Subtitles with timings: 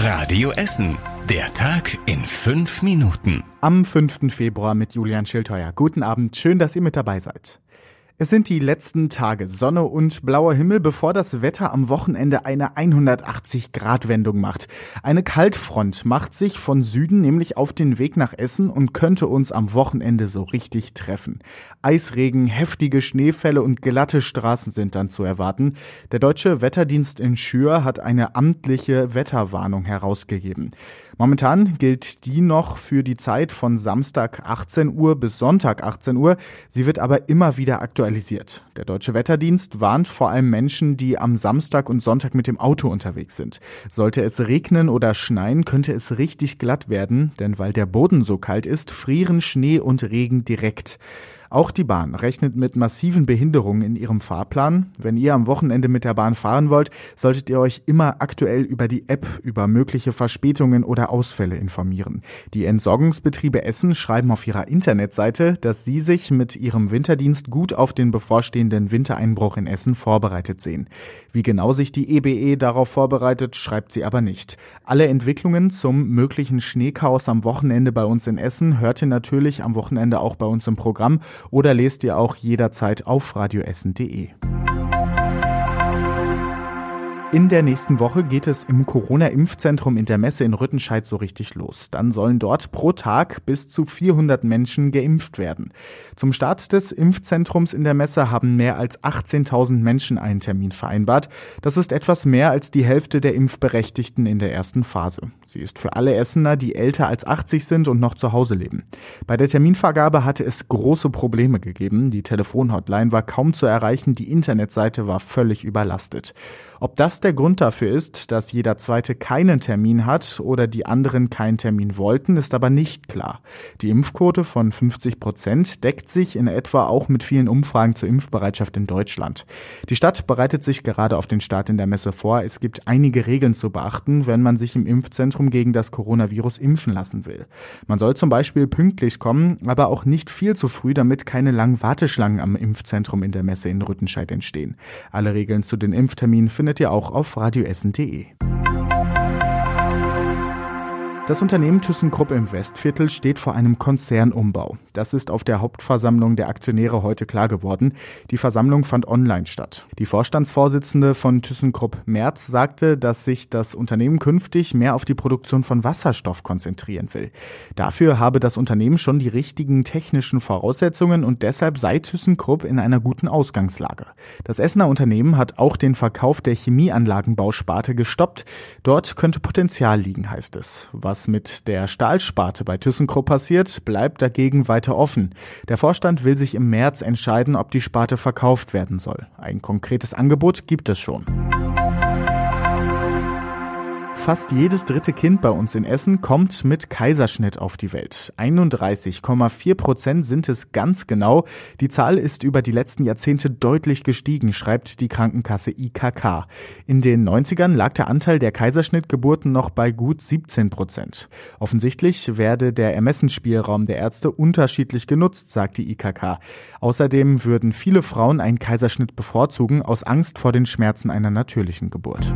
[0.00, 0.96] Radio Essen.
[1.28, 3.42] Der Tag in fünf Minuten.
[3.60, 4.32] Am 5.
[4.32, 5.72] Februar mit Julian Schildheuer.
[5.74, 7.60] Guten Abend, schön, dass ihr mit dabei seid.
[8.20, 12.70] Es sind die letzten Tage Sonne und blauer Himmel, bevor das Wetter am Wochenende eine
[12.74, 14.66] 180-Grad-Wendung macht.
[15.04, 19.52] Eine Kaltfront macht sich von Süden nämlich auf den Weg nach Essen und könnte uns
[19.52, 21.38] am Wochenende so richtig treffen.
[21.80, 25.74] Eisregen, heftige Schneefälle und glatte Straßen sind dann zu erwarten.
[26.10, 30.70] Der deutsche Wetterdienst in Schür hat eine amtliche Wetterwarnung herausgegeben.
[31.20, 36.36] Momentan gilt die noch für die Zeit von Samstag 18 Uhr bis Sonntag 18 Uhr.
[36.70, 38.62] Sie wird aber immer wieder aktualisiert.
[38.76, 42.88] Der Deutsche Wetterdienst warnt vor allem Menschen, die am Samstag und Sonntag mit dem Auto
[42.88, 43.58] unterwegs sind.
[43.90, 48.38] Sollte es regnen oder schneien, könnte es richtig glatt werden, denn weil der Boden so
[48.38, 51.00] kalt ist, frieren Schnee und Regen direkt.
[51.50, 54.92] Auch die Bahn rechnet mit massiven Behinderungen in ihrem Fahrplan.
[54.98, 58.86] Wenn ihr am Wochenende mit der Bahn fahren wollt, solltet ihr euch immer aktuell über
[58.86, 62.20] die App über mögliche Verspätungen oder Ausfälle informieren.
[62.52, 67.94] Die Entsorgungsbetriebe Essen schreiben auf ihrer Internetseite, dass sie sich mit ihrem Winterdienst gut auf
[67.94, 70.86] den bevorstehenden Wintereinbruch in Essen vorbereitet sehen.
[71.32, 74.58] Wie genau sich die EBE darauf vorbereitet, schreibt sie aber nicht.
[74.84, 79.74] Alle Entwicklungen zum möglichen Schneechaos am Wochenende bei uns in Essen hört ihr natürlich am
[79.74, 84.28] Wochenende auch bei uns im Programm oder lest ihr auch jederzeit auf radioessen.de.
[87.30, 91.54] In der nächsten Woche geht es im Corona-Impfzentrum in der Messe in Rüttenscheid so richtig
[91.56, 91.90] los.
[91.90, 95.74] Dann sollen dort pro Tag bis zu 400 Menschen geimpft werden.
[96.16, 101.28] Zum Start des Impfzentrums in der Messe haben mehr als 18.000 Menschen einen Termin vereinbart.
[101.60, 105.20] Das ist etwas mehr als die Hälfte der Impfberechtigten in der ersten Phase.
[105.44, 108.84] Sie ist für alle Essener, die älter als 80 sind und noch zu Hause leben.
[109.26, 112.10] Bei der Terminvergabe hatte es große Probleme gegeben.
[112.10, 116.32] Die Telefonhotline war kaum zu erreichen, die Internetseite war völlig überlastet.
[116.80, 121.28] Ob das der Grund dafür ist, dass jeder Zweite keinen Termin hat oder die anderen
[121.28, 123.40] keinen Termin wollten, ist aber nicht klar.
[123.80, 128.76] Die Impfquote von 50 Prozent deckt sich in etwa auch mit vielen Umfragen zur Impfbereitschaft
[128.76, 129.44] in Deutschland.
[129.88, 132.42] Die Stadt bereitet sich gerade auf den Start in der Messe vor.
[132.42, 136.92] Es gibt einige Regeln zu beachten, wenn man sich im Impfzentrum gegen das Coronavirus impfen
[136.92, 137.46] lassen will.
[137.88, 141.82] Man soll zum Beispiel pünktlich kommen, aber auch nicht viel zu früh, damit keine langen
[141.82, 144.76] Warteschlangen am Impfzentrum in der Messe in Rüttenscheid entstehen.
[145.10, 148.26] Alle Regeln zu den Impfterminen findet findet ihr auch auf radioessen.de.
[151.28, 154.78] Das Unternehmen ThyssenKrupp im Westviertel steht vor einem Konzernumbau.
[154.94, 157.92] Das ist auf der Hauptversammlung der Aktionäre heute klar geworden.
[158.30, 159.86] Die Versammlung fand online statt.
[159.98, 165.64] Die Vorstandsvorsitzende von ThyssenKrupp Merz sagte, dass sich das Unternehmen künftig mehr auf die Produktion
[165.64, 167.30] von Wasserstoff konzentrieren will.
[167.76, 173.00] Dafür habe das Unternehmen schon die richtigen technischen Voraussetzungen und deshalb sei ThyssenKrupp in einer
[173.00, 174.06] guten Ausgangslage.
[174.44, 178.46] Das Essener Unternehmen hat auch den Verkauf der Chemieanlagenbausparte gestoppt.
[178.82, 180.88] Dort könnte Potenzial liegen, heißt es.
[180.92, 185.34] Was was mit der Stahlsparte bei ThyssenKrupp passiert, bleibt dagegen weiter offen.
[185.68, 189.26] Der Vorstand will sich im März entscheiden, ob die Sparte verkauft werden soll.
[189.36, 191.24] Ein konkretes Angebot gibt es schon.
[194.18, 198.34] Fast jedes dritte Kind bei uns in Essen kommt mit Kaiserschnitt auf die Welt.
[198.36, 201.46] 31,4 Prozent sind es ganz genau.
[201.80, 206.46] Die Zahl ist über die letzten Jahrzehnte deutlich gestiegen, schreibt die Krankenkasse IKK.
[206.84, 211.30] In den 90ern lag der Anteil der Kaiserschnittgeburten noch bei gut 17 Prozent.
[211.58, 216.38] Offensichtlich werde der Ermessensspielraum der Ärzte unterschiedlich genutzt, sagt die IKK.
[216.80, 222.34] Außerdem würden viele Frauen einen Kaiserschnitt bevorzugen aus Angst vor den Schmerzen einer natürlichen Geburt.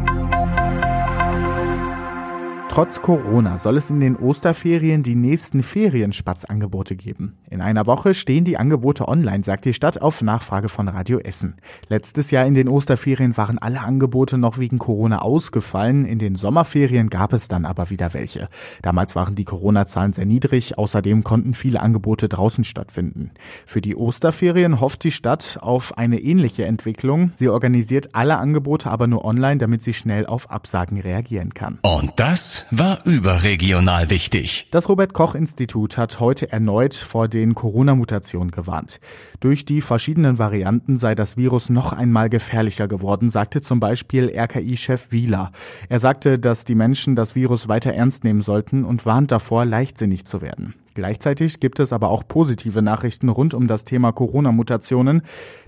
[2.73, 7.37] Trotz Corona soll es in den Osterferien die nächsten Ferienspatzangebote geben.
[7.51, 11.57] In einer Woche stehen die Angebote online, sagt die Stadt auf Nachfrage von Radio Essen.
[11.89, 16.07] Letztes Jahr in den Osterferien waren alle Angebote noch wegen Corona ausgefallen.
[16.07, 18.49] In den Sommerferien gab es dann aber wieder welche.
[18.81, 20.79] Damals waren die Corona-Zahlen sehr niedrig.
[20.79, 23.33] Außerdem konnten viele Angebote draußen stattfinden.
[23.67, 27.33] Für die Osterferien hofft die Stadt auf eine ähnliche Entwicklung.
[27.37, 31.79] Sie organisiert alle Angebote aber nur online, damit sie schnell auf Absagen reagieren kann.
[31.83, 34.69] Und das war überregional wichtig.
[34.71, 39.01] Das Robert Koch Institut hat heute erneut vor den Corona-Mutationen gewarnt.
[39.41, 45.13] Durch die verschiedenen Varianten sei das Virus noch einmal gefährlicher geworden, sagte zum Beispiel RKI-Chef
[45.13, 45.53] Wieler.
[45.89, 50.25] Er sagte, dass die Menschen das Virus weiter ernst nehmen sollten und warnt davor, leichtsinnig
[50.25, 50.75] zu werden.
[50.95, 55.23] Gleichzeitig gibt es aber auch positive Nachrichten rund um das Thema Corona-Mutationen.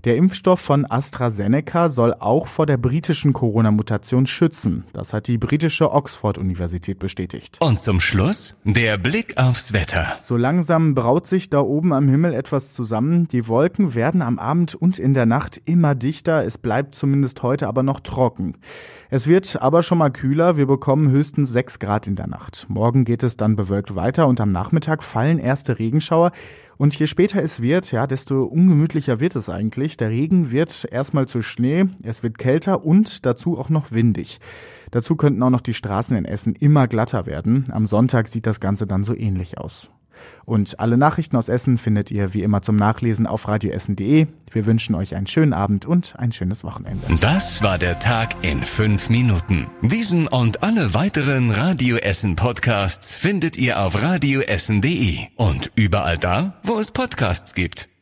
[0.04, 4.84] Der Impfstoff von AstraZeneca soll auch vor der britischen Corona-Mutation schützen.
[4.92, 7.58] Das hat die britische Oxford-Universität bestätigt.
[7.60, 10.16] Und zum Schluss der Blick aufs Wetter.
[10.20, 13.28] So langsam braut sich da oben am Himmel etwas zusammen.
[13.28, 16.44] Die Wolken werden am Abend und in der Nacht immer dichter.
[16.44, 18.56] Es bleibt zumindest heute aber noch trocken.
[19.10, 20.56] Es wird aber schon mal kühler.
[20.56, 22.66] Wir bekommen höchstens 6 Grad in der Nacht.
[22.68, 26.32] Morgen geht es dann bewölkt weiter und am Nachmittag fallen erste Regenschauer.
[26.76, 29.96] Und je später es wird, ja, desto ungemütlicher wird es eigentlich.
[29.96, 34.40] Der Regen wird erstmal zu Schnee, es wird kälter und dazu auch noch windig.
[34.90, 37.62] Dazu könnten auch noch die Straßen in Essen immer glatter werden.
[37.70, 39.88] Am Sonntag sieht das Ganze dann so ähnlich aus.
[40.44, 44.26] Und alle Nachrichten aus Essen findet ihr wie immer zum Nachlesen auf radioessen.de.
[44.50, 47.06] Wir wünschen euch einen schönen Abend und ein schönes Wochenende.
[47.20, 49.66] Das war der Tag in fünf Minuten.
[49.82, 56.78] Diesen und alle weiteren Radio Essen Podcasts findet ihr auf radioessen.de und überall da, wo
[56.78, 57.94] es Podcasts gibt.